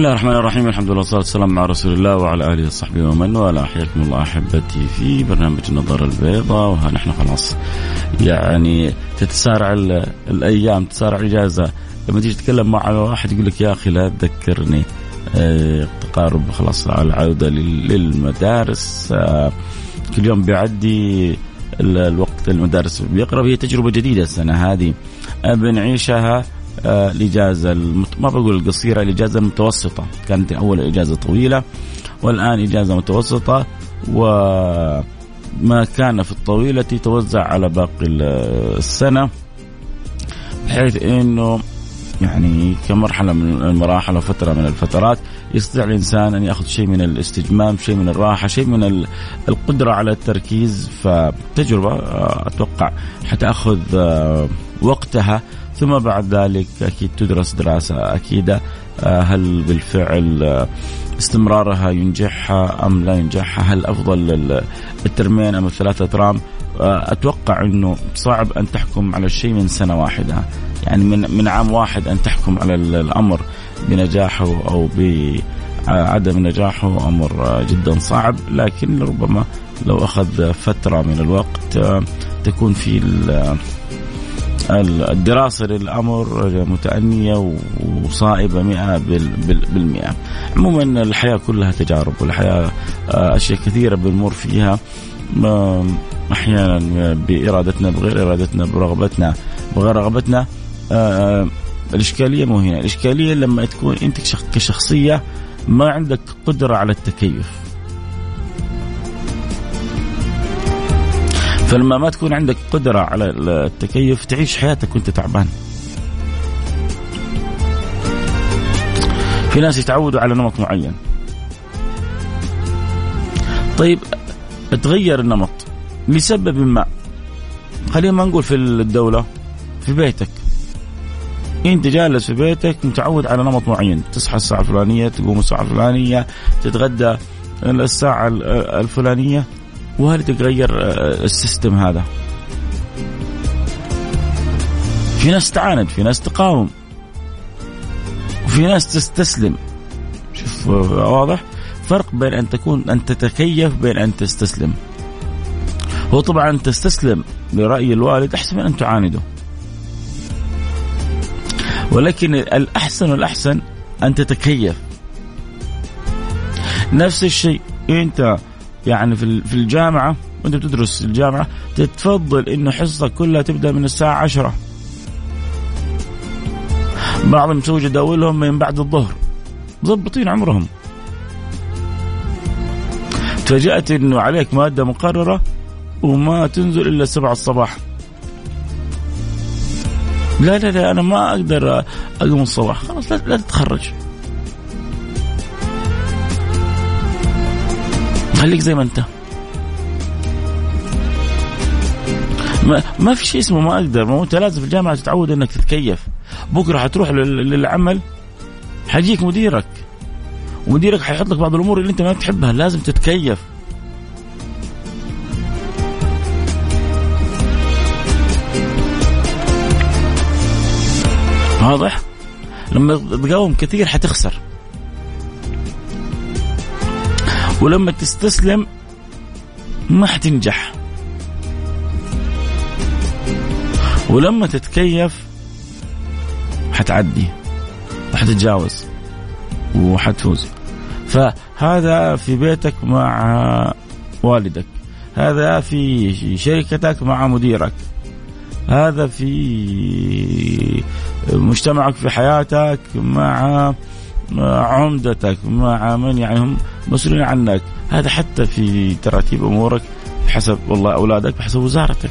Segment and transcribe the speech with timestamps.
[0.00, 3.64] الله الرحمن الرحيم الحمد لله والصلاة والسلام على رسول الله وعلى آله وصحبه ومن والاه
[3.64, 7.56] حياكم الله أحبتي في برنامج النظارة البيضاء وها نحن خلاص
[8.20, 9.72] يعني تتسارع
[10.30, 11.72] الأيام تتسارع الإجازة.
[12.08, 14.82] لما تيجي تتكلم مع واحد يقول لك يا أخي لا تذكرني
[15.36, 19.12] آه تقارب خلاص على العودة للمدارس.
[19.12, 19.52] آه
[20.16, 21.38] كل يوم بيعدي
[21.80, 24.94] الوقت المدارس بيقرب هي تجربة جديدة السنة هذه.
[25.44, 26.44] بنعيشها آه،
[26.86, 28.20] الإجازة المت...
[28.20, 30.06] ما بقول القصيره الإجازة المتوسطة.
[30.28, 31.62] كانت أول إجازة طويلة
[32.22, 33.66] والآن إجازة متوسطة
[34.14, 39.30] وما كان في الطويلة توزع على باقي السنة
[40.66, 41.60] بحيث إنه
[42.22, 45.18] يعني كمرحلة من المراحل وفتره من الفترات
[45.54, 49.04] يستطيع الإنسان أن يأخذ شيء من الاستجمام، شيء من الراحة، شيء من
[49.48, 50.88] القدرة على التركيز.
[51.02, 52.92] فتجربة آه، أتوقع
[53.24, 54.48] حتأخذ آه،
[54.82, 55.42] وقتها
[55.80, 58.60] ثم بعد ذلك أكيد تدرس دراسة أكيدة
[59.00, 60.68] آه، هل بالفعل آه،
[61.18, 64.60] استمرارها ينجحها أم لا ينجحها؟ هل أفضل
[65.06, 66.40] الترمين أم الثلاثة ترام؟
[66.80, 70.34] آه، أتوقع إنه صعب أن تحكم على الشيء من سنة واحدة
[70.86, 73.40] يعني من من عام واحد أن تحكم على الأمر
[73.88, 79.44] بنجاحه أو بعدم نجاحه أمر جدا صعب لكن ربما
[79.86, 81.78] لو أخذ فترة من الوقت
[82.44, 82.98] تكون في
[85.10, 87.54] الدراسة للأمر متأنية
[88.04, 88.98] وصائبة مئة
[89.74, 90.14] بالمئة.
[90.56, 92.70] عموما الحياة كلها تجارب والحياة
[93.10, 94.78] آه، أشياء كثيرة بنمر فيها.
[96.32, 99.34] أحيانا بإرادتنا بغير إرادتنا برغبتنا
[99.76, 100.46] بغير رغبتنا.
[100.92, 101.48] آه،
[101.94, 102.78] الإشكالية مو هنا.
[102.78, 104.16] الإشكالية لما تكون أنت
[104.54, 105.22] كشخصية
[105.68, 107.69] ما عندك قدرة على التكيف.
[111.70, 115.46] فلما ما تكون عندك قدرة على التكيف تعيش حياتك وأنت تعبان.
[119.50, 120.92] في ناس يتعودوا على نمط معين.
[123.78, 123.98] طيب
[124.82, 125.50] تغير النمط
[126.08, 126.84] لسبب ما.
[127.90, 129.24] خلينا ما نقول في الدولة
[129.80, 130.28] في بيتك.
[131.66, 134.02] أنت جالس في بيتك متعود على نمط معين.
[134.12, 136.26] تصحى الساعة الفلانية تقوم الساعة الفلانية
[136.62, 137.16] تتغدى
[137.62, 138.28] الساعة
[138.80, 139.44] الفلانية.
[140.00, 142.04] وهل تغير آه، السيستم هذا؟
[145.18, 146.70] في ناس تعاند في ناس تقاوم
[148.44, 149.56] وفي ناس تستسلم.
[150.34, 151.44] شوف آه، واضح؟
[151.88, 154.72] فرق بين أن تكون أن تتكيف بين أن تستسلم.
[156.14, 159.20] هو طبعا تستسلم لرأي الوالد أحسن من أن تعانده.
[161.92, 163.60] ولكن الأحسن والأحسن
[164.02, 164.76] أن تتكيف.
[166.92, 167.60] نفس الشيء
[167.90, 168.38] أنت
[168.86, 171.46] يعني في في الجامعة وأنت بتدرس الجامعة
[171.76, 174.54] تتفضل انه حصتك كلها تبدأ من الساعة عشرة.
[177.24, 179.12] بعضهم مسوي جداولهم من بعد الظهر.
[179.82, 180.66] مضبطين عمرهم.
[183.46, 185.42] تفاجأت إنه عليك مادة مقررة
[186.02, 187.76] وما تنزل إلا السبعة الصباح.
[190.40, 191.84] لا لا لا أنا ما أقدر
[192.20, 192.82] أقوم الصباح.
[192.84, 193.92] خلاص لا, لا تتخرج.
[198.40, 199.04] خليك زي ما انت.
[202.62, 204.04] ما, ما في شيء اسمه ما أقدر.
[204.04, 206.06] ما أنت لازم في الجامعة تتعود إنك تتكيف.
[206.52, 208.00] بكرة حتروح للعمل
[208.88, 209.66] حيجيك مديرك.
[210.66, 212.52] ومديرك حيحط لك بعض الأمور اللي أنت ما بتحبها.
[212.52, 213.38] لازم تتكيف.
[221.62, 222.00] واضح؟
[222.72, 224.40] لما تقاوم كثير حتخسر.
[227.60, 228.66] ولما تستسلم
[229.90, 230.72] ما حتنجح.
[234.10, 235.24] ولما تتكيف
[236.72, 237.26] حتعدي
[238.14, 238.86] وحتتجاوز
[239.76, 240.46] وحتفوز.
[241.06, 243.74] فهذا في بيتك مع
[244.22, 244.66] والدك.
[245.16, 247.72] هذا في شركتك مع مديرك.
[248.68, 250.82] هذا في
[251.32, 253.74] مجتمعك في حياتك مع
[254.38, 257.62] عمدتك مع من يعني هم مسؤولين عنك.
[257.90, 259.82] هذا حتى في ترتيب أمورك
[260.26, 262.10] بحسب والله أولادك بحسب وزارتك.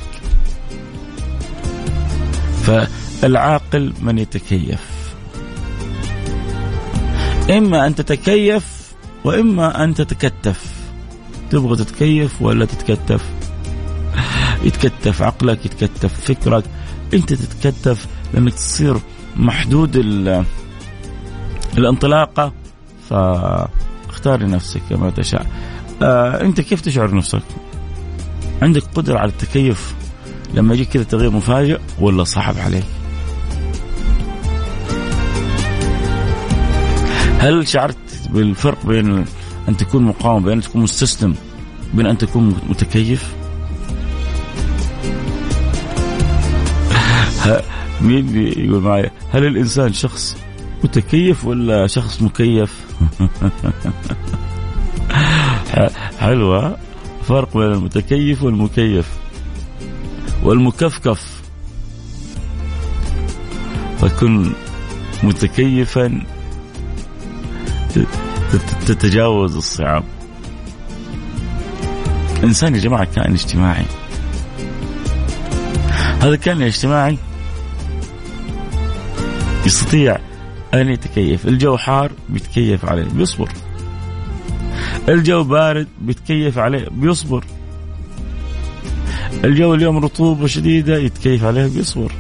[2.63, 5.13] فالعاقل من يتكيف.
[7.49, 8.93] إما أن تتكيف
[9.23, 10.65] وإما أن تتكتف.
[11.51, 13.25] تبغى تتكيف ولا تتكتف؟
[14.63, 16.63] يتكتف عقلك يتكتف فكرك.
[17.13, 18.97] أنت تتكتف لأنك تصير
[19.35, 19.97] محدود
[21.77, 22.53] الانطلاقة
[23.09, 25.45] فاختار لنفسك كما تشاء.
[26.01, 27.41] آه انت كيف تشعر نفسك
[28.61, 29.95] عندك قدرة على التكيف
[30.53, 32.85] لما يجيك كذا تغيير مفاجئ ولا صعب عليك؟
[37.39, 37.97] هل شعرت
[38.29, 39.25] بالفرق بين
[39.69, 41.35] أن تكون مقاوم بين ان تكون مستسلم
[41.93, 43.33] بين أن تكون متكيف؟
[48.01, 50.37] مين بيقول معي؟ هل الإنسان شخص
[50.83, 52.85] متكيف ولا شخص مكيف؟
[56.19, 56.77] حلوة.
[57.27, 59.07] فرق بين المتكيف والمكيف.
[60.43, 61.41] والمكفكف.
[63.99, 64.51] فكن
[65.23, 66.21] متكيفا
[68.85, 70.03] تتجاوز الصعاب.
[72.37, 73.85] الإنسان يا جماعة كائن اجتماعي.
[76.19, 77.17] هذا الكائن الاجتماعي
[79.65, 80.17] يستطيع
[80.73, 81.47] أن يتكيف.
[81.47, 83.49] الجو حار بيتكيف عليه بيصبر.
[85.09, 87.45] الجو بارد بيتكيف عليه بيصبر.
[89.43, 92.11] الجو اليوم رطوبة شديدة يتكيف عليه بيصبر.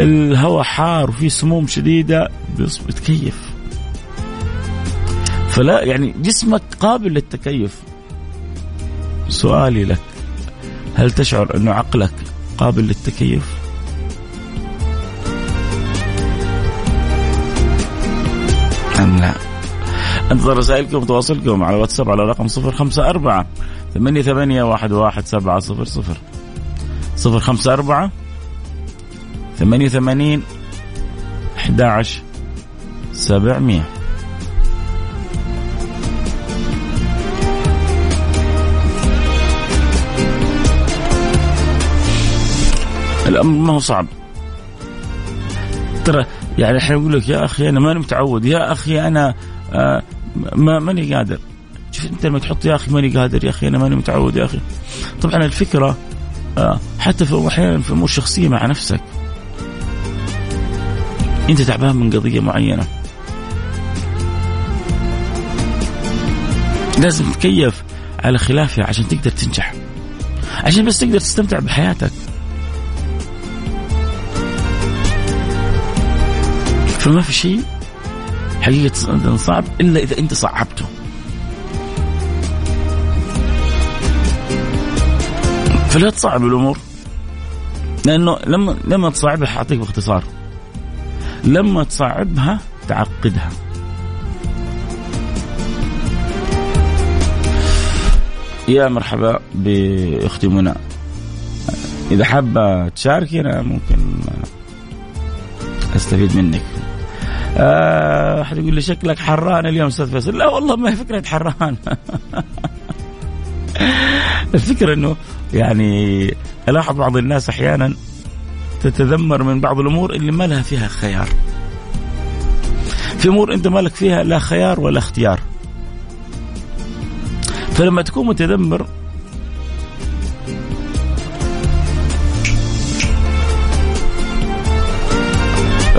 [0.00, 2.28] الهواء حار وفي سموم شديدة
[2.58, 3.52] بيصبر يتكيف
[5.48, 7.82] فلا يعني جسمك قابل للتكيف.
[9.28, 10.00] سؤالي لك
[10.94, 12.14] هل تشعر أن عقلك
[12.58, 13.61] قابل للتكيف؟
[20.32, 23.46] أنتظر رسائلكم وتواصلكم على واتساب على رقم صفر خمسة أربعة
[23.94, 26.16] ثمانية ثمانية واحد واحد سبعة صفر صفر.
[27.16, 28.10] صفر خمسة أربعة
[29.56, 30.42] ثمانية ثمانين
[31.56, 32.22] أحد عشر
[33.12, 33.84] سبعمية.
[43.26, 44.06] الأمر ما هو صعب.
[46.04, 46.26] ترى
[46.58, 48.44] يعني الحين يقول لك يا أخي أنا ماني متعود.
[48.44, 49.34] يا أخي أنا
[49.72, 50.02] آه
[50.36, 51.38] ما ماني قادر.
[51.92, 54.60] شوف انت لما تحط يا أخي ماني قادر يا أخي أنا ماني متعود يا أخي.
[55.22, 55.96] طبعا الفكرة
[56.58, 59.00] آه حتى في أحيانا في أمور شخصية مع نفسك.
[61.50, 62.86] أنت تعبان من قضية معينة.
[66.98, 67.82] لازم تكيف
[68.24, 69.74] على خلافها عشان تقدر تنجح.
[70.64, 72.12] عشان بس تقدر تستمتع بحياتك.
[76.98, 77.62] فما في شيء
[78.62, 80.84] حقيقة صعب إلا إذا أنت صعبته.
[85.88, 86.78] فلا تصعب الأمور.
[88.06, 90.24] لأنه لما لما تصعبها حأعطيك باختصار.
[91.44, 93.50] لما تصعبها تعقدها.
[98.68, 100.74] يا مرحبا بأختي منى.
[102.10, 104.14] إذا حابة تشاركي أنا ممكن
[105.96, 106.62] أستفيد منك.
[107.56, 110.38] آه، احد يقول لي شكلك حران اليوم أستاذ فيصل.
[110.38, 111.76] لا والله ما هي فكرة حران.
[114.54, 115.16] الفكرة إنه
[115.54, 116.34] يعني
[116.68, 117.94] ألاحظ بعض الناس أحيانا
[118.82, 121.28] تتذمر من بعض الأمور اللي ما لها فيها خيار.
[123.18, 125.40] في أمور أنت مالك فيها لا خيار ولا اختيار.
[127.72, 128.86] فلما تكون متذمر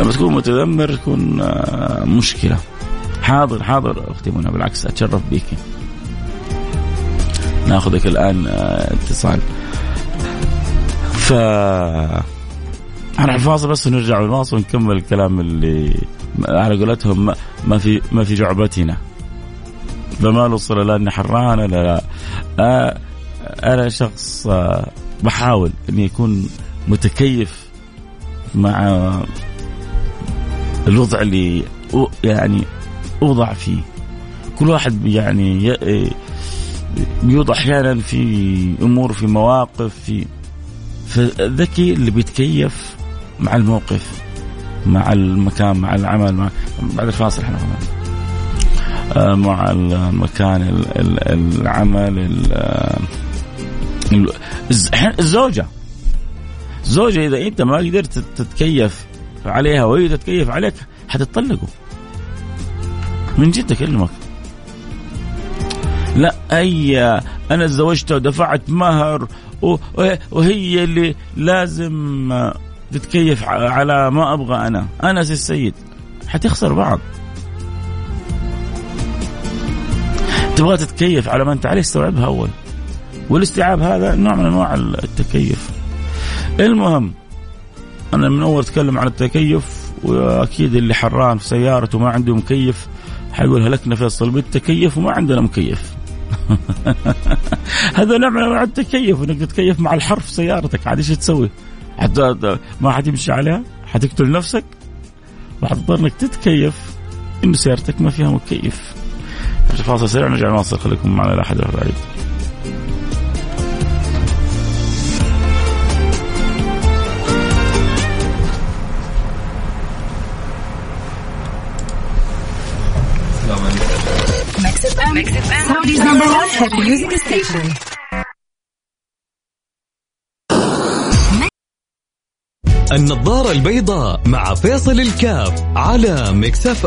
[0.04, 2.58] لما تكون متذمر تكون آه، مشكلة.
[3.22, 5.44] حاضر حاضر أختي منى بالعكس أتشرف بك
[7.68, 9.40] ناخذك الآن آه، اتصال.
[11.14, 11.34] ف
[13.20, 15.98] أنا الفاصل بس ونرجع للفاصل ونكمل الكلام اللي
[16.50, 17.34] على قولتهم
[17.68, 18.98] ما في ما في جعبتنا.
[20.22, 22.04] فما نوصل لا أني حران لا لا
[22.60, 22.98] آه
[23.64, 24.48] أنا شخص
[25.24, 26.50] بحاول اني اكون
[26.88, 27.64] متكيف
[28.56, 29.12] مع
[30.88, 31.64] الوضع اللي
[32.24, 32.64] يعني
[33.22, 33.82] أوضع فيه.
[34.60, 35.78] كل واحد يعني
[37.24, 40.26] بيوضع أحيانا في أمور في مواقف في
[41.08, 42.96] فالذكي اللي بيتكيف
[43.40, 44.22] مع الموقف
[44.86, 46.50] مع المكان مع العمل مع
[46.82, 47.58] بعد الفاصل إحنا
[49.16, 50.84] آه، مع المكان
[51.62, 52.44] العمل
[55.20, 55.66] الزوجة.
[56.84, 59.06] الزوجة إذا أنت ما قدرت تتكيف
[59.46, 60.74] عليها وهي تتكيف عليك
[61.08, 61.68] حتطلقوا
[63.38, 64.10] من جد أكلمك.
[66.16, 67.02] لا أي
[67.52, 69.28] أنا تزوجتها ودفعت مهر
[70.32, 72.52] وهي اللي لازم
[72.92, 74.88] تتكيف على ما أبغى أنا.
[75.04, 75.74] أنا سي السيد.
[76.28, 77.00] حتخسر بعض.
[80.56, 82.50] تبغى تتكيف على ما أنت عليه استوعبها أول.
[83.30, 85.70] والاستيعاب هذا نوع من أنواع التكيف.
[86.60, 87.14] المهم
[88.14, 92.88] أنا من أول أتكلم عن التكيف وأكيد اللي حران في سيارته ما عنده مكيف
[93.32, 95.94] حيقول هلكنا فيصل بالتكيف وما عندنا مكيف
[97.96, 101.50] هذا نوع من انواع التكيف إنك تتكيف مع الحر في سيارتك عاد إيش تسوي؟
[101.98, 102.36] حتى
[102.82, 104.64] ما حتمشي عليها حتقتل نفسك
[105.62, 106.74] وحتضطر إنك تتكيف
[107.44, 108.94] انه سيارتك ما فيها مكيف.
[109.68, 112.13] فاصل سريع نرجع نواصل خليكم معنا لا أحد بعيد.
[125.14, 127.66] Saudi's number one hit music station.
[132.92, 136.86] النظارة البيضاء مع فيصل الكاف على ميكس اف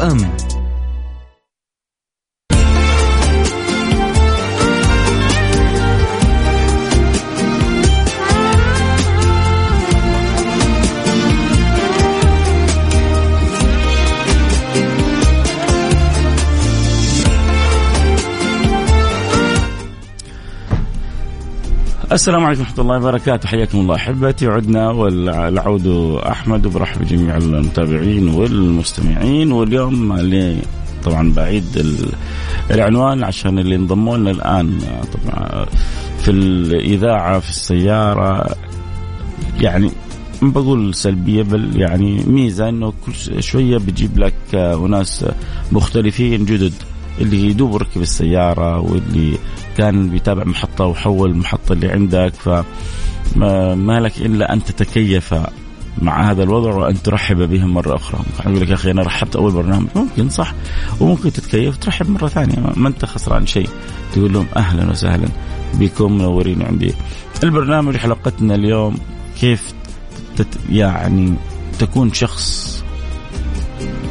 [22.17, 23.49] السلام عليكم ورحمة الله وبركاته.
[23.49, 24.47] حياكم الله أحبتي.
[24.47, 29.53] عدنا والعود أحمد وبرحب بجميع المتابعين والمستمعين.
[29.53, 30.57] واليوم اللي
[31.05, 31.95] طبعا بعيد
[32.71, 34.79] العنوان عشان اللي انضموا لنا الآن
[35.13, 35.67] طبعا
[36.19, 38.57] في الإذاعة في السيارة.
[39.61, 39.91] يعني
[40.43, 45.25] ما بقول سلبية بل يعني ميزة إنه كل شوية بتجيب لك اناس
[45.73, 46.73] مختلفين جدد.
[47.21, 49.39] اللي يدوب ركب السيارة واللي
[49.77, 52.49] كان بيتابع محطة وحول المحطة اللي عندك ف
[53.37, 55.35] ما لك إلا أن تتكيف
[56.03, 59.53] مع هذا الوضع وأن ترحب بهم مرة أخرى، يقول لك يا أخي أنا رحبت أول
[59.53, 60.55] برنامج، ممكن صح؟
[61.01, 63.69] وممكن تتكيف وترحب مرة ثانية ما أنت خسران شيء،
[64.13, 65.29] تقول لهم أهلا وسهلا
[65.75, 66.95] بكم منورين عندي.
[67.45, 68.99] البرنامج حلقتنا اليوم
[69.41, 69.75] كيف
[70.37, 71.35] تت يعني
[71.79, 72.85] تكون شخص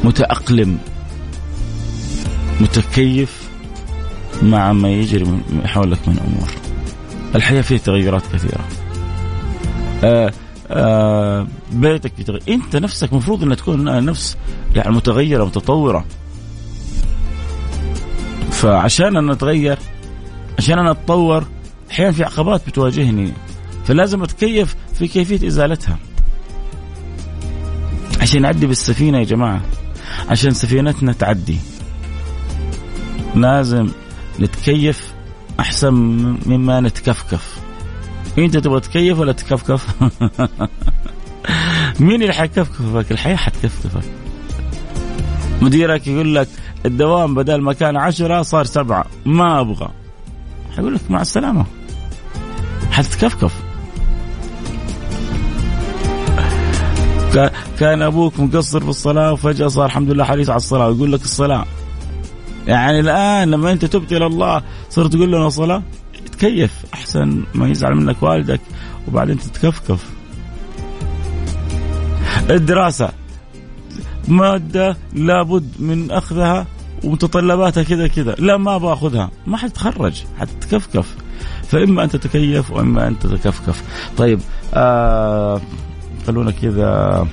[0.04, 0.78] متأقلم
[2.60, 3.48] متكيف
[4.42, 6.48] مع ما يجري من حولك من أمور.
[7.34, 8.64] الحياة فيها تغيرات كثيرة.
[10.04, 10.32] آآ
[10.70, 14.36] آآ بيتك يتغير أنت نفسك مفروض أن تكون نفس
[14.74, 16.04] يعني متغيرة متطورة.
[18.50, 19.78] فعشان أنا أتغير
[20.58, 21.44] عشان أنا أتطور
[21.90, 23.32] أحيانا في عقبات بتواجهني
[23.84, 25.98] فلازم أتكيف في كيفية إزالتها.
[28.20, 29.60] عشان نعدي بالسفينة يا جماعة
[30.28, 31.58] عشان سفينتنا تعدي.
[33.36, 33.88] لازم
[34.40, 35.14] نتكيف
[35.60, 35.94] أحسن
[36.46, 37.60] مما نتكفكف.
[38.38, 39.86] أنت تبغى تكيف ولا تكفكف؟
[42.00, 44.04] مين اللي حيكفكفك؟ الحياة حتكفكفك.
[45.62, 46.48] مديرك يقول لك
[46.86, 49.06] الدوام بدل ما كان عشرة صار سبعة.
[49.26, 49.88] ما أبغى.
[50.76, 51.66] حيقول لك مع السلامة.
[52.90, 53.52] حتتكفكف
[57.78, 60.88] كان أبوك مقصر في الصلاة وفجأة صار الحمد لله حريص على الصلاة.
[60.88, 61.66] ويقول لك الصلاة.
[62.66, 65.82] يعني الآن لما أنت تبت إلى الله صرت تقول له صلاة؟
[66.32, 68.60] تكيف أحسن ما يزعل منك والدك
[69.08, 70.10] وبعدين تتكفكف.
[72.50, 73.08] الدراسة.
[74.28, 76.66] مادة لابد من أخذها
[77.04, 78.34] ومتطلباتها كذا كذا.
[78.38, 81.16] لا ما باخذها ما حتتخرج حتتكفكف
[81.68, 83.82] فإما أن تتكيف وإما أن تتكفكف.
[84.16, 84.40] طيب
[84.74, 85.60] آه
[86.26, 87.26] خلونا كذا.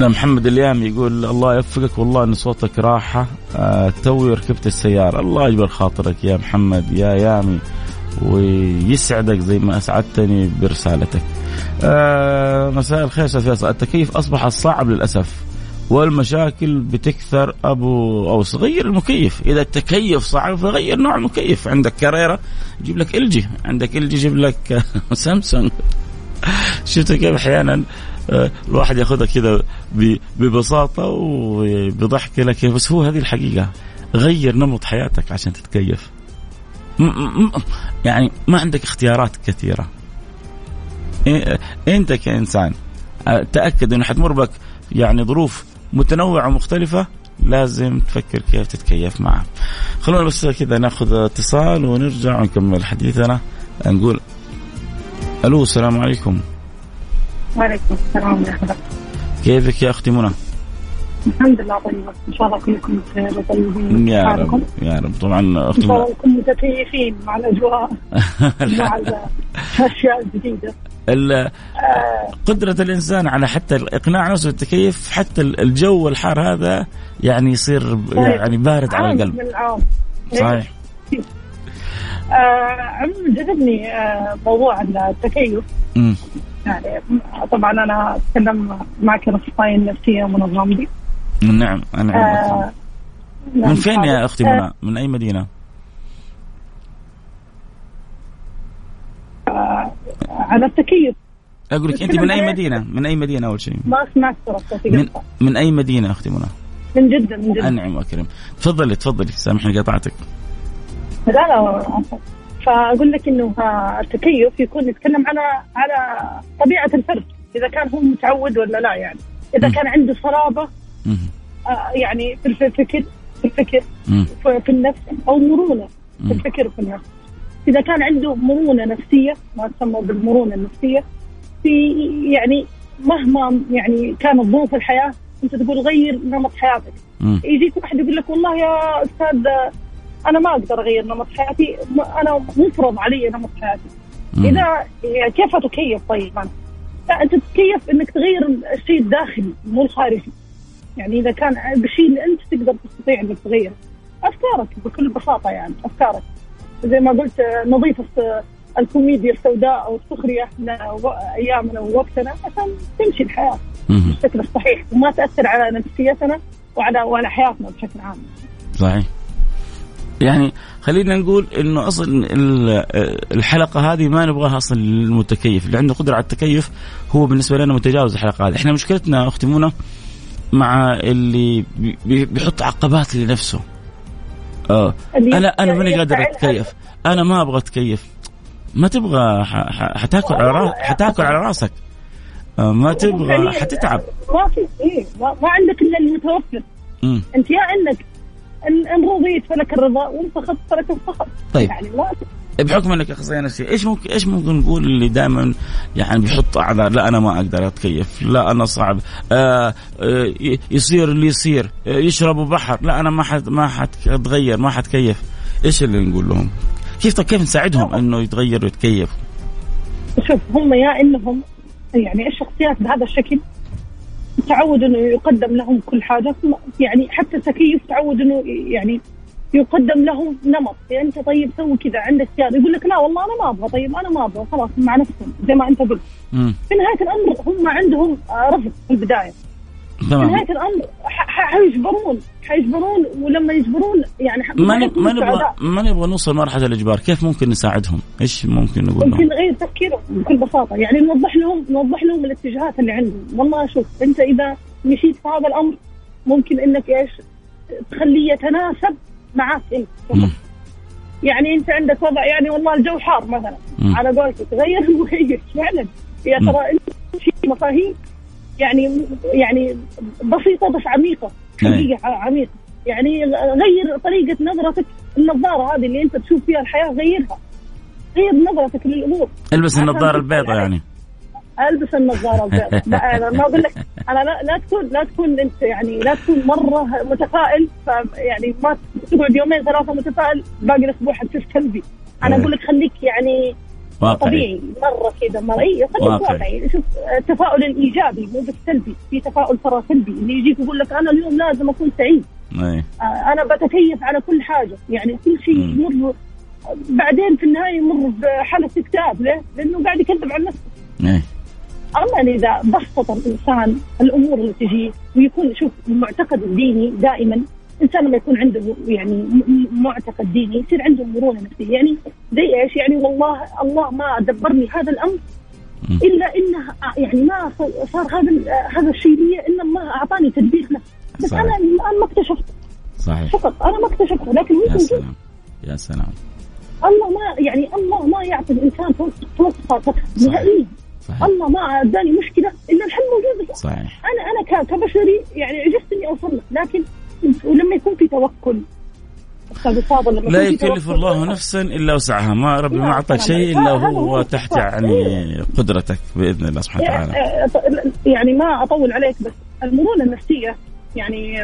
[0.00, 3.26] محمد اليام يقول الله يوفقك والله إن صوتك راحة.
[3.56, 5.20] آه توي ركبت السيارة.
[5.20, 7.58] الله يجبر خاطرك يا محمد يا يامي
[8.22, 11.22] ويسعدك زي ما أسعدتني برسالتك.
[11.84, 13.68] آه مساء الخير أستاذ فيصل.
[13.68, 15.30] التكييف أصبح صعب للأسف
[15.90, 17.54] والمشاكل بتكثر.
[17.64, 19.42] أبو أو صغير المكيف.
[19.46, 21.68] إذا التكيف صعب فغير نوع المكيف.
[21.68, 22.38] عندك كاريرا
[22.80, 24.82] يجيب لك ال جي عندك ال جي يجيب لك
[25.12, 25.70] سامسونج.
[26.84, 27.82] شفت كيف أحيانا
[28.68, 29.62] الواحد ياخذها كذا
[30.36, 33.70] ببساطة وبضحك لك بس هو هذه الحقيقة.
[34.14, 36.10] غير نمط حياتك عشان تتكيف.
[38.04, 39.88] يعني ما عندك اختيارات كثيرة.
[41.88, 42.74] أنت كإنسان
[43.28, 44.50] آه، تأكد إنه حتمر بك
[44.92, 47.06] يعني ظروف متنوعة ومختلفة
[47.46, 49.44] لازم تفكر كيف تتكيف معه.
[50.00, 53.40] خلونا بس كذا ناخذ اتصال ونرجع ونكمل حديثنا.
[53.86, 54.20] نقول
[55.44, 56.40] ألو السلام عليكم.
[57.56, 58.76] وعليكم السلام ورحمة الله.
[59.44, 60.30] كيفك يا أختي منى؟
[61.26, 61.94] الحمد لله طيب
[62.28, 65.12] إن شاء الله كلكم بخير وطيبين يا رب يا رب.
[65.20, 67.90] طبعا أختي إن شاء الله نكون متكيفين مع الأجواء
[68.78, 70.74] مع الأشياء الجديدة.
[72.46, 76.86] قدرة الإنسان على حتى إقناع نفسه بالتكيف حتى الجو الحار هذا
[77.20, 79.40] يعني يصير يعني بارد على القلب.
[79.40, 79.78] العام.
[80.34, 80.72] صحيح.
[82.30, 85.64] آه عموما جذبني آه موضوع التكيف.
[86.66, 87.00] يعني
[87.52, 90.88] طبعا أنا أتكلم معك الاخصائيه النفسية منى غامدي
[91.42, 92.72] نعم أنا آه
[93.54, 95.46] من فين يا أختي منى؟ آه من أي مدينة؟
[99.48, 99.92] آه
[100.28, 101.14] على التكيف
[101.72, 104.36] أقول لك أنت من أي مدينة؟ من أي مدينة أول شيء؟ ما سمعت
[104.84, 105.08] من
[105.40, 106.46] من أي مدينة أختي منى؟
[106.96, 108.26] من جدة من جدة أنعم وأكرم
[108.60, 110.14] تفضلي تفضلي سامحني قطعتك
[111.26, 112.02] لا لا
[112.66, 113.54] فأقول لك إنه
[114.00, 116.20] التكيف يكون يتكلم على على
[116.60, 117.24] طبيعة الفرد
[117.56, 119.18] إذا كان هو متعود ولا لا يعني.
[119.56, 120.68] إذا كان عنده صلابة
[121.66, 123.04] آه يعني في الفكر
[123.40, 123.82] في الفكر
[124.60, 125.88] في النفس أو مرونة
[126.26, 127.04] في الفكر وفي النفس.
[127.68, 131.04] إذا كان عنده مرونة نفسية ما تسمى بالمرونة النفسية
[131.62, 131.92] في
[132.32, 132.66] يعني
[133.04, 135.12] مهما يعني كانت ظروف الحياة
[135.44, 136.92] أنت تقول غير نمط حياتك.
[137.44, 139.42] يجيك واحد يقول لك والله يا أستاذ
[140.26, 141.76] أنا ما أقدر أغير نمط حياتي.
[141.96, 143.88] أنا مفرض علي نمط حياتي.
[144.38, 144.86] إذا
[145.28, 146.48] كيف اتكيف طيب أنا؟
[147.08, 150.32] لا أنت تتكيف إنك تغير الشيء الداخلي مو الخارجي.
[150.96, 153.74] يعني إذا كان بالشيء اللي أنت تقدر تستطيع إنك تغيره.
[154.24, 156.22] أفكارك بكل بساطة يعني أفكارك.
[156.84, 158.00] زي ما قلت نضيف
[158.78, 160.48] الكوميديا السوداء أو السخرية
[161.36, 166.40] أيامنا ووقتنا عشان تمشي الحياة بالشكل الصحيح وما تأثر على نفسيتنا
[166.76, 168.16] وعلى وعلى حياتنا بشكل عام.
[168.74, 169.04] صحيح.
[170.22, 170.52] يعني
[170.82, 172.26] خلينا نقول إنه أصلا
[173.32, 176.70] الحلقة هذه ما نبغاها أصلا للمتكيف، اللي عنده قدره على التكيف
[177.10, 179.72] هو بالنسبة لنا متجاوز الحلقة هذه، إحنا مشكلتنا أختي منى
[180.52, 181.64] مع اللي
[182.06, 183.60] بيحط عقبات لنفسه.
[184.70, 186.72] آه أنا أنا ماني قادر أتكيف،
[187.06, 188.06] أنا ما أبغى أتكيف.
[188.74, 189.44] ما تبغى
[189.94, 191.72] حتاكل على راس حتاكل على رأسك.
[192.58, 194.00] ما تبغى حتتعب.
[194.34, 196.62] ما في إيه ما عندك إلا المتوفر.
[197.36, 198.04] أنت يا إنك
[198.68, 201.70] ان رضيت فلك الرضا وإن سخطت فلك السخط طيب.
[201.70, 202.10] يعني ما
[202.60, 205.54] بحكم إنك اخصائيه نفسيه إيش ممكن إيش ممكن نقول اللي دائما
[205.96, 208.22] يعني بيحط أعذار؟ لا أنا ما أقدر أتكيف.
[208.22, 208.98] لا أنا صعب.
[209.32, 210.34] آه آه
[210.70, 211.70] يصير اللي يصير.
[211.86, 212.78] آه يشربوا بحر.
[212.82, 215.22] لا أنا ما حد ما حتغير ما حتكيف.
[215.64, 216.50] إيش اللي نقول لهم؟
[217.00, 219.18] كيف طيب كيف نساعدهم إنه يتغيروا ويتكيفوا؟
[220.28, 221.42] شوف هم يا انهم
[221.94, 223.38] يعني الشخصيات بهذا الشكل؟
[224.48, 226.34] تعود إنه يقدم لهم كل حاجة
[226.80, 229.00] يعني حتى التكيف تعود إنه يعني
[229.54, 233.34] يقدم لهم نمط يعني أنت طيب سوي كذا عندك اختيار يقول لك لا والله أنا
[233.44, 236.00] ما أبغى طيب أنا ما أبغى خلاص مع نفسهم زي ما أنت قلت.
[236.68, 238.16] في نهاية الأمر هم عندهم
[238.52, 239.32] رفض في البداية.
[240.10, 240.30] تمام.
[240.30, 240.86] نهاية الأمر
[241.26, 247.48] حيجبرون حيجبرون ولما يجبرون يعني ما ما نبغى ما نبغى نوصل مرحلة الإجبار، كيف ممكن
[247.48, 252.24] نساعدهم؟ إيش ممكن نقول لهم؟ ممكن نغير تفكيرهم بكل بساطة، يعني نوضح لهم نوضح لهم
[252.24, 255.74] الاتجاهات اللي عندهم، والله شوف أنت إذا مشيت في هذا الأمر
[256.26, 257.10] ممكن إنك إيش؟
[257.90, 258.96] تخليه يتناسب
[259.34, 259.88] معك أنت.
[261.22, 263.56] يعني أنت عندك وضع يعني والله الجو حار مثلا.
[263.96, 265.86] على قولتك غير المغير فعلا.
[266.26, 266.82] يا ترى إنت
[267.22, 267.94] في مفاهيم؟
[268.62, 269.76] يعني يعني
[270.24, 271.30] بسيطة بس عميقة
[271.62, 272.50] حقيقة عميقة.
[272.86, 274.84] يعني غير طريقة نظرتك
[275.18, 277.38] النظارة هذه اللي أنت تشوف فيها الحياة غيرها.
[278.16, 279.28] غير نظرتك للأمور.
[279.52, 280.82] ألبس النظارة البيضاء يعني.
[281.70, 282.82] ألبس النظارة البيضاء.
[283.16, 283.72] أنا ما أقول لك
[284.08, 287.68] أنا لا, لا تكون لا تكون أنت يعني لا تكون مرة متفائل.
[288.16, 288.76] يعني ما
[289.10, 291.82] تقعد يومين ثلاثة متفائل باقي الأسبوع حتصير سلبي
[292.22, 293.54] أنا أقول لك خليك يعني
[294.02, 294.30] واقعي.
[294.30, 296.68] طبيعي مرة كذا مره اي خليك واقعي.
[296.68, 296.82] شوف
[297.18, 300.12] التفاؤل الايجابي مو بالسلبي في تفاؤل ترى سلبي.
[300.12, 302.24] اللي يجيك يقول لك أنا اليوم لازم أكون سعيد.
[302.52, 302.84] أي.
[303.02, 304.76] أنا بتكيف على كل حاجة.
[304.90, 306.14] يعني كل شيء يمر
[306.90, 310.60] بعدين في النهاية يمر بحاله اكتئاب ليه؟ لأنه قاعد يكذب على نفسه.
[311.00, 311.22] أي.
[311.96, 317.40] أما إذا بسط الإنسان الأمور اللي تجيه ويكون شوف المعتقد الديني دائما
[317.82, 319.42] الإنسان لما يكون عنده يعني
[319.72, 321.72] معتقد ديني يصير عنده مرونة نفسية.
[321.74, 321.96] يعني
[322.32, 325.18] زي إيش؟ يعني والله الله ما دبرني هذا الأمر
[325.90, 327.52] إلا انه يعني ما
[327.92, 330.80] صار هذا هذا الشيء لي الا ما أعطاني تدبير له.
[331.20, 331.42] بس صحيح.
[331.42, 332.44] أنا الآن ما اكتشفت
[332.98, 333.36] صحيح.
[333.36, 335.14] فقط أنا ما اكتشفت لكن يا سلام.
[335.64, 336.12] يا سلام.
[336.84, 338.92] الله ما يعني الله ما يعطي الإنسان
[339.38, 340.02] فوق طاقته.
[340.26, 340.66] نهائيا.
[341.00, 341.22] صحيح.
[341.22, 344.02] الله ما اداني مشكلة إلا الحل موجود صحيح.
[344.04, 346.84] أنا أنا كبشري يعني عجزت اني أوصل له لكن
[347.44, 348.60] ولما يكون في توكل.
[350.28, 352.34] لا يكلف الله نفسا إلا وسعها.
[352.34, 357.12] ما ربي ما أعطاك شيء إلا هو تحت يعني قدرتك بإذن الله سبحانه وتعالى.
[358.06, 359.32] يعني ما أطول عليك بس
[359.62, 360.56] المرونة النفسية
[360.96, 361.42] يعني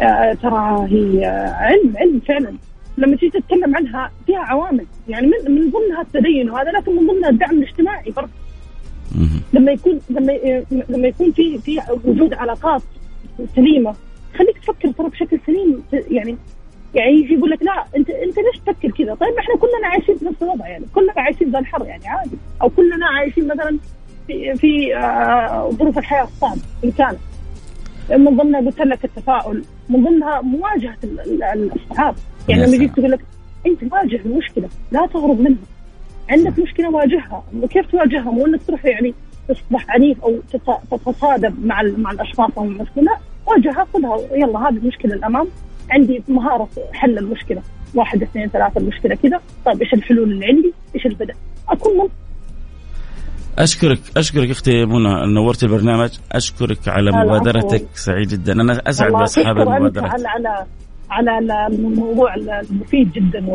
[0.00, 2.54] آه، ترى هي علم علم فعلا.
[2.98, 4.86] لما تيجي تتكلم عنها فيها عوامل.
[5.08, 8.30] يعني من من ضمنها التدين وهذا لكن من ضمنها الدعم الاجتماعي برضه.
[9.52, 10.32] لما يكون لما
[10.88, 12.82] لما يكون في في وجود علاقات
[13.56, 13.94] سليمة
[14.38, 15.82] خليك تفكر ترى بشكل سليم.
[16.10, 16.36] يعني
[16.94, 20.24] يعني يجي يقول لك لا انت أنت ليش تفكر كذا؟ طيب إحنا كلنا عايشين في
[20.24, 20.84] نفس الوضع يعني.
[20.94, 22.36] كلنا عايشين ذا الحر يعني عادي.
[22.62, 23.78] أو كلنا عايشين مثلا
[24.26, 27.18] في في آه، ظروف الحياة الصعبة اللي كانت
[28.10, 29.64] من ضمنها قلت لك التفاؤل.
[29.88, 32.14] من ضمنها مواجهة الصعاب
[32.48, 33.20] يعني لما يجيك تقول لك
[33.66, 35.58] أنت واجه المشكلة لا تهرب منها.
[36.30, 37.42] عندك مشكلة واجهها.
[37.62, 39.14] وكيف تواجهها؟ مو إنك تروح يعني
[39.48, 40.38] تصبح عنيف أو
[40.90, 43.16] تتصادم مع مع الأشخاص أو المشكلة.
[43.46, 44.36] واجهها خذها.
[44.36, 45.48] يلا هذه المشكلة الأمام.
[45.90, 47.62] عندي مهارة حل المشكلة.
[47.94, 49.40] واحد اثنين ثلاثة المشكلة كذا.
[49.66, 51.34] طيب إيش الحلول اللي عندي؟ إيش البدء؟
[51.68, 52.08] أكون من
[53.58, 56.10] أشكرك أشكرك أختي منى نورت البرنامج.
[56.32, 57.86] أشكرك على مبادرتك.
[57.94, 58.52] سعيد جدا.
[58.52, 60.08] أنا أسعد بأصحاب المبادرة.
[60.08, 60.66] على على
[61.10, 63.46] على الموضوع المفيد جدا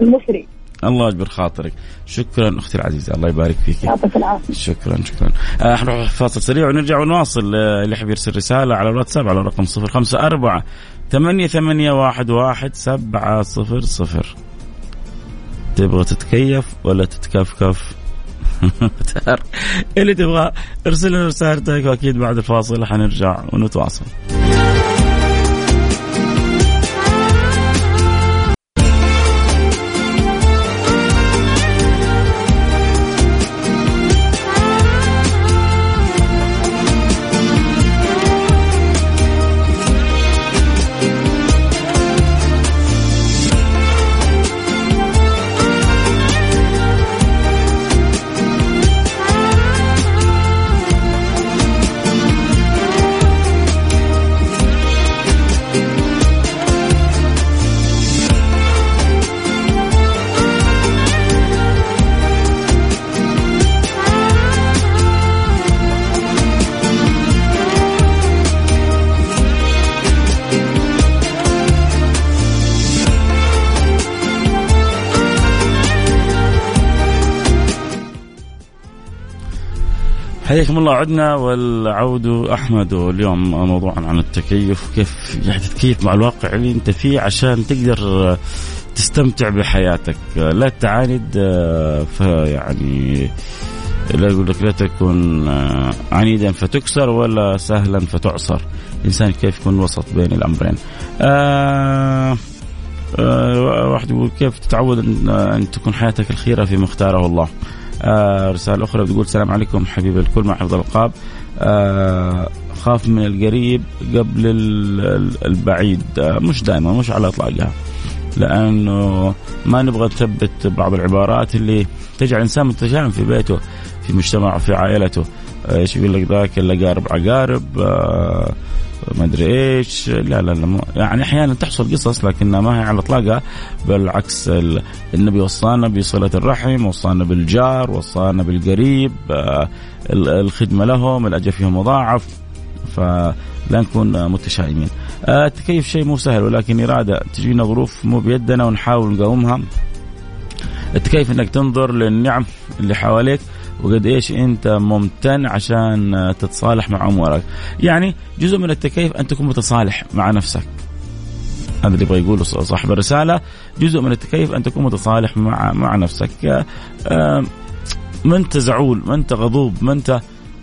[0.00, 0.46] والمثري
[0.84, 1.72] الله يجبر خاطرك.
[2.06, 3.84] شكرا أختي العزيزة الله يبارك فيك.
[3.84, 4.54] يعطيك العافية.
[4.54, 5.30] شكرا شكرا.
[5.62, 9.64] آه حنروح فاصل سريع ونرجع ونواصل آه، اللي يحب يرسل رسالة على الواتساب على رقم
[9.78, 10.62] 054
[11.10, 14.36] ثمانية ثمانية واحد واحد سبعة صفر صفر.
[15.76, 17.94] تبغى تتكيف ولا تتكفكف؟
[19.98, 20.52] اللي تبغى
[20.86, 24.04] ارسل لنا رسالتك وأكيد بعد الفاصل حنرجع ونتواصل.
[80.58, 80.94] حياكم الله.
[80.94, 82.92] عدنا والعود أحمد.
[82.92, 88.36] واليوم موضوع عن التكيف كيف يعني تتكيف مع الواقع اللي أنت فيه عشان تقدر
[88.94, 90.16] تستمتع بحياتك.
[90.36, 91.32] لا تعاند
[92.18, 93.30] فيعني
[94.14, 95.48] لا يقول لك لا تكن
[96.12, 98.60] عنيدا فتكسر ولا سهلا فتعصر.
[99.00, 100.74] الإنسان كيف يكون وسط بين الأمرين.
[101.20, 102.36] آه
[103.18, 107.48] آه واحد يقول كيف تتعود أن, تكون حياتك الخيره في مختاره الله؟
[108.02, 111.12] آه رسالة أخرى بتقول السلام عليكم حبيب الكل مع حفظ الألقاب.
[111.58, 112.48] آه
[112.82, 113.82] خاف من القريب
[114.14, 114.42] قبل
[115.44, 116.02] البعيد.
[116.18, 117.72] آه مش دائما مش على إطلاقها.
[118.36, 119.34] لأنه
[119.66, 121.86] ما نبغى نثبت بعض العبارات اللي
[122.18, 123.58] تجعل الإنسان متشائم في بيته
[124.06, 125.24] في مجتمعه في عائلته.
[125.72, 128.52] إيش يقول لك ذاك اللي قارب عقارب آه
[129.14, 133.42] ما أدري إيش لا لا لا يعني أحيانا تحصل قصص لكنها ما هي على إطلاقها
[133.88, 134.50] بالعكس
[135.14, 139.68] النبي وصانا بصلة الرحم وصانا بالجار وصانا بالقريب آه،
[140.12, 142.26] الخدمة لهم الأجر فيهم مضاعف
[142.96, 143.34] فلا
[143.70, 144.88] نكون متشائمين.
[145.24, 149.60] آه، التكيف شيء مو سهل ولكن إرادة تجينا ظروف مو بيدنا ونحاول نقاومها.
[150.94, 152.44] التكيف إنك تنظر للنعم
[152.80, 153.40] اللي حواليك
[153.82, 157.42] وقد إيش أنت ممتن عشان تتصالح مع أمورك.
[157.80, 160.68] يعني جزء من التكيف أن تكون متصالح مع نفسك.
[161.84, 163.40] هذا اللي يبغى يقوله صاحب الرسالة.
[163.78, 166.64] جزء من التكيف أن تكون متصالح مع مع نفسك.
[168.24, 170.20] ما انت زعول ما انت غضوب ما انت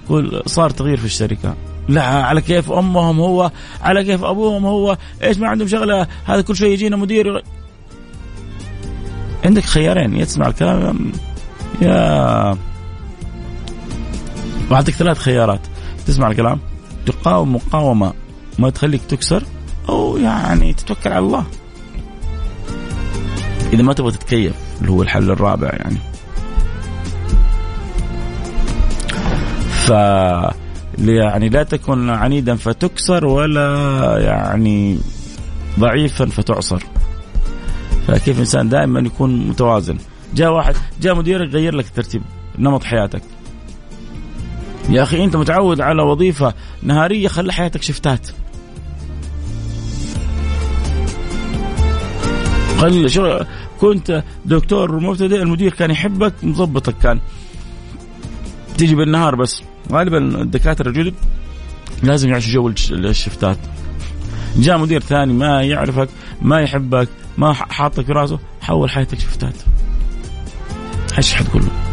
[0.08, 1.56] كل صار تغيير في الشركة.
[1.89, 3.51] لا على كيف أمهم هو
[3.82, 7.43] على كيف أبوهم هو إيش ما عندهم شغلة هذا كل شيء يجينا مدير.
[9.45, 11.12] عندك خيارين يا تسمع الكلام
[11.82, 12.58] يا
[14.71, 15.62] بعطيك ثلاث خيارات.
[16.08, 16.60] تسمع الكلام؟
[17.06, 18.13] تقاوم مقاومة
[18.60, 19.43] ما تخليك تكسر
[19.89, 21.45] أو يعني تتوكل على الله.
[23.73, 25.97] إذا ما تبغى تتكيف اللي هو الحل الرابع يعني.
[29.69, 29.89] ف
[30.99, 34.99] يعني لا تكن عنيدا فتكسر ولا يعني
[35.80, 36.84] ضعيفا فتعصر.
[38.08, 39.97] فكيف إنسان دائما يكون متوازن.
[40.36, 42.21] جاء واحد جاء مديرك غير لك ترتيب
[42.60, 43.21] نمط حياتك.
[44.89, 48.28] يا أخي أنت متعود على وظيفة نهارية خلي حياتك شفتات.
[52.78, 53.39] خلي شو
[53.80, 57.19] كنت دكتور مبتدئ المدير كان يحبك مظبطك كان.
[58.78, 61.13] تيجي بالنهار بس غالبا الدكاترة الجدد
[62.04, 63.58] لازم يعيشوا جو الشفتات.
[64.58, 66.10] جاء مدير ثاني ما يعرفك
[66.41, 69.56] ما يحبك ما حاطك في راسه حول حياتك شفتات.
[71.17, 71.85] إيش حتقول له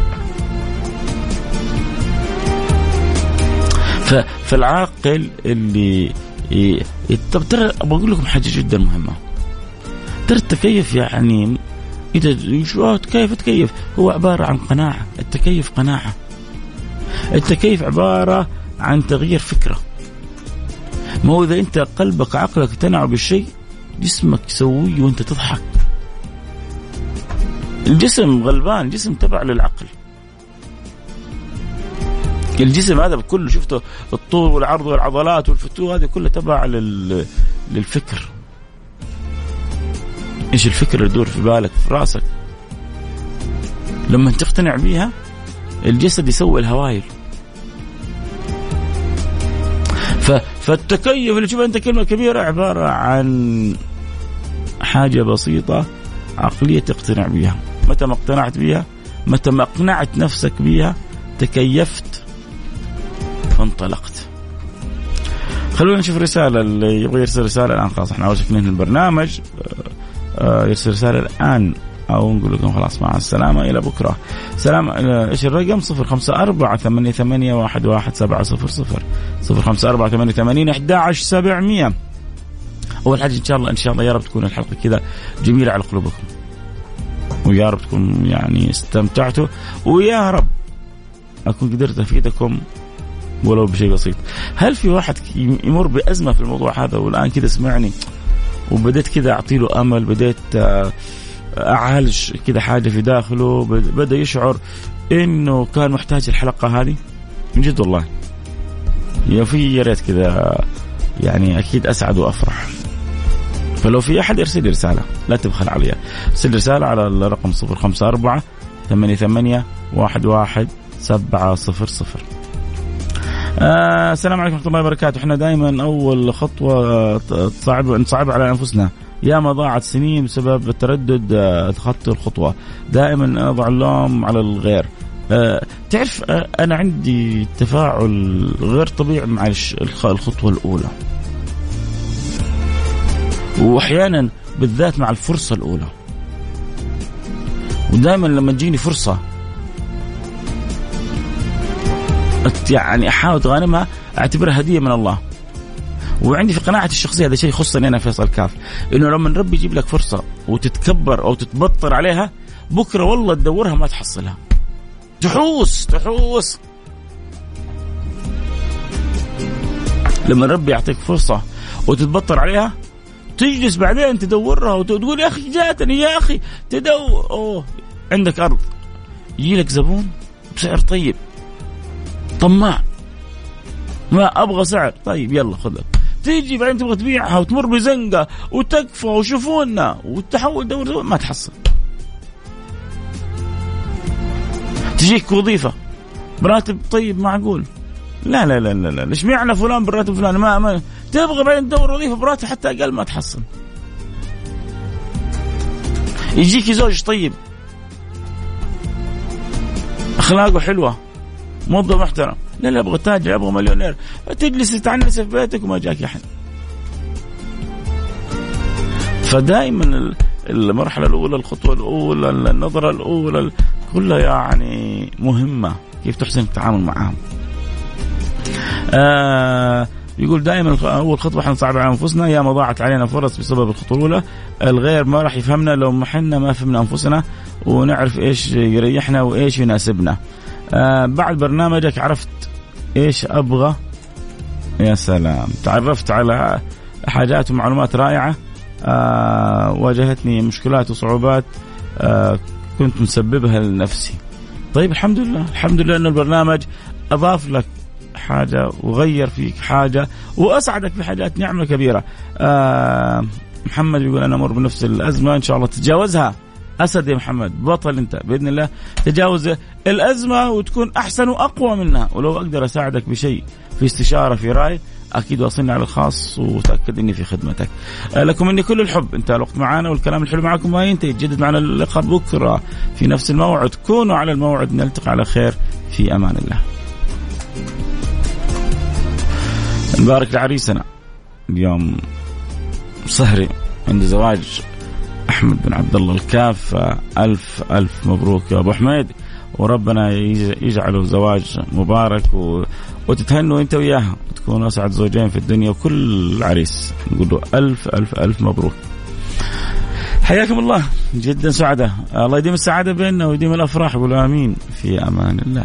[4.44, 6.12] فالعاقل اللي
[7.32, 9.12] طب ترى بقول لكم حاجة جدا مهمة.
[10.28, 11.56] ترى التكيف يعني
[12.14, 15.06] إذا شو كيف تكيف؟ هو عبارة عن قناعة.
[15.18, 16.14] التكيف قناعة.
[17.34, 18.48] التكيف عبارة
[18.80, 19.80] عن تغيير فكرة.
[21.24, 23.46] ما هو إذا أنت قلبك عقلك اقتنعوا بالشيء
[24.00, 25.62] جسمك يسويه وأنت تضحك.
[27.86, 29.86] الجسم غلبان جسم تبع للعقل.
[32.60, 33.80] الجسم هذا كله شفته
[34.12, 37.26] الطول والعرض والعضلات والفتوه هذه كلها تبع لل...
[37.72, 38.28] للفكر.
[40.52, 42.22] إيش الفكر اللي يدور في بالك في راسك؟
[44.10, 45.10] لما تقتنع بيها
[45.86, 47.02] الجسد يسوي الهوايل.
[50.20, 50.32] ف...
[50.60, 53.76] فالتكيف اللي تشوف أنت كلمة كبيرة عبارة عن
[54.80, 55.86] حاجة بسيطة
[56.38, 57.56] عقلية تقتنع بها
[57.88, 58.84] متى ما اقتنعت بها
[59.26, 60.94] متى ما اقنعت نفسك بها
[61.38, 62.21] تكيفت
[63.58, 64.28] فانطلقت
[65.76, 67.88] خلونا نشوف رسالة اللي يبغى يرسل رسالة الآن.
[67.88, 69.40] خلاص إحنا أوشك ننهي البرنامج.
[70.38, 71.74] آه، يرسل رسالة الآن
[72.10, 73.62] أو نقول لكم خلاص مع السلامة.
[73.62, 74.16] إلى بكرة.
[74.56, 79.02] سلام آه، إيش الرقم؟ صفر خمسة أربعة ثمانية ثمانية واحد واحد سبعة صفر صفر.
[79.42, 81.92] صفر خمسة أربعة ثمانية ثمانين أحد عشر سبعمية.
[83.06, 85.00] أول حاجة إن شاء الله إن شاء الله يا رب تكون الحلقة كذا
[85.44, 86.22] جميلة على قلوبكم.
[87.46, 89.46] ويا رب تكون يعني استمتعتوا.
[89.86, 90.46] ويا رب
[91.46, 92.58] أكون قدرت أفيدكم
[93.44, 94.16] ولو بشيء بسيط.
[94.56, 95.18] هل في واحد
[95.64, 97.92] يمر بأزمة في الموضوع هذا والآن كذا سمعني
[98.70, 100.92] وبديت كذا أعطي له أمل بديت آه،
[101.58, 104.56] أعالج كذا حاجة في داخله بدأ يشعر
[105.12, 106.94] إنه كان محتاج الحلقة هذه؟
[107.56, 108.04] من جد والله.
[109.28, 110.58] يا في يا ريت كذا
[111.20, 112.68] يعني أكيد أسعد وأفرح.
[113.76, 115.92] فلو في أحد ارسل لي رسالة لا تبخل علي
[116.30, 118.42] ارسل رسالة على الرقم 054
[118.88, 119.62] 88
[119.98, 120.66] 11
[121.00, 122.31] 700
[123.58, 125.18] آه السلام عليكم ورحمة الله وبركاته.
[125.18, 128.90] إحنا دائما أول خطوة تصعب نصعب على أنفسنا.
[129.22, 132.54] يا ما ضاعت سنين بسبب التردد آه، خط الخطوة.
[132.92, 134.86] دائما أضع اللوم على الغير.
[135.30, 136.24] أه تعرف
[136.60, 139.46] أنا عندي تفاعل غير طبيعي مع
[140.04, 140.88] الخطوة الأولى.
[143.60, 145.86] واحيانا بالذات مع الفرصة الأولى.
[147.92, 149.18] ودائما لما تجيني فرصة
[152.70, 153.86] يعني أحاول أتغانمها
[154.18, 155.18] أعتبرها هدية من الله.
[156.22, 158.50] وعندي في قناعتي الشخصية هذا شيء يخصني أنا فيصل كاف
[158.92, 162.30] إنه لما ربي يجيب لك فرصة وتتكبر أو تتبطر عليها
[162.70, 164.36] بكرة والله تدورها ما تحصلها.
[165.20, 166.58] تحوس تحوس.
[170.28, 171.42] لما ربي يعطيك فرصة
[171.86, 172.72] وتتبطر عليها
[173.38, 177.30] تجلس بعدين تدورها وتقول يا أخي جاتني يا أخي تدور.
[177.30, 177.64] أوه
[178.12, 178.58] عندك أرض.
[179.38, 180.10] يجي لك زبون
[180.56, 181.16] بسعر طيب.
[182.42, 182.82] طماع.
[184.12, 185.84] ما أبغى سعر طيب يلا خذها
[186.24, 191.52] تيجي بعدين تبغى تبيعها وتمر بزنقة وتكفى وشوفونا وتحول دور ما تحصل.
[194.98, 195.72] تجيك وظيفة.
[196.42, 197.64] براتب طيب معقول.
[198.26, 199.10] لا لا لا لا لا.
[199.10, 200.80] إيش معنى فلان براتب فلان؟ ما, ما.
[201.12, 203.40] تبغى بعدين تدور وظيفة براتب حتى أقل ما تحصل.
[206.36, 207.32] يجيك زوج طيب.
[210.18, 210.96] أخلاقه حلوة.
[211.68, 212.34] موظف محترم.
[212.60, 213.96] لا لا أبغى تاجر أبغى مليونير.
[214.38, 216.20] تجلس تتعنس في بيتك وما جاك احد
[219.22, 220.14] فدائما
[220.50, 223.50] المرحلة الأولى الخطوة الأولى النظرة الأولى
[223.92, 225.72] كلها يعني مهمة.
[226.04, 227.14] كيف تحسن التعامل معهم
[228.94, 232.28] آه يقول دائما أول خطوة حنصعب على أنفسنا.
[232.28, 234.22] يا ما ضاعت علينا فرص بسبب الخطوة الأولى.
[234.62, 237.22] الغير ما راح يفهمنا لو ما حنا ما فهمنا أنفسنا.
[237.66, 240.16] ونعرف إيش يريحنا وإيش يناسبنا.
[241.06, 242.28] بعد برنامجك عرفت
[242.96, 243.74] إيش أبغى؟
[244.80, 245.48] يا سلام.
[245.64, 246.60] تعرفت على
[247.08, 248.34] حاجات ومعلومات رائعة؟
[248.84, 251.44] آه واجهتني مشكلات وصعوبات
[251.98, 252.38] آه
[252.78, 254.14] كنت مسببها لنفسي.
[254.74, 255.40] طيب الحمد لله.
[255.40, 256.62] الحمد لله إن البرنامج
[257.12, 257.64] أضاف لك
[258.14, 262.04] حاجة وغير فيك حاجة وأسعدك بحاجات نعمة كبيرة.
[262.38, 263.24] آه
[263.66, 266.34] محمد يقول أنا أمر بنفس الأزمة إن شاء الله تتجاوزها.
[266.80, 268.68] أسد يا محمد بطل أنت بإذن الله
[269.04, 269.50] تجاوز
[269.86, 272.08] الأزمة وتكون أحسن وأقوى منها.
[272.12, 273.44] ولو أقدر أساعدك بشيء
[273.78, 274.80] في استشارة في رأي
[275.12, 277.68] أكيد وأصلني على الخاص وتأكد إني في خدمتك.
[278.16, 281.58] آه، لكم مني كل الحب، انت الوقت معنا والكلام الحلو معكم ما ينتهي، يتجدد معنا
[281.58, 282.62] اللقاء بكرة
[282.96, 284.72] في نفس الموعد، كونوا على الموعد.
[284.72, 285.54] نلتقي على خير.
[285.92, 286.58] في أمان الله.
[290.00, 290.84] نبارك لعريسنا
[291.50, 291.96] اليوم
[293.06, 293.48] سهري
[293.88, 294.62] عند زواج
[295.42, 296.74] أحمد بن عبد الله الكاف
[297.18, 299.06] ألف ألف مبروك يا أبو حميد
[299.58, 300.10] وربنا
[300.62, 302.62] يجعله زواج مبارك و...
[303.08, 306.94] وتتهنوا أنت وياها تكونوا أسعد زوجين في الدنيا وكل عريس.
[307.12, 308.72] نقول له ألف ألف ألف مبروك.
[310.22, 310.82] حياكم الله.
[311.14, 313.96] جدا سعداء الله يديم السعادة بيننا ويديم الأفراح.
[313.96, 314.56] قولوا آمين.
[314.82, 315.64] في أمان الله.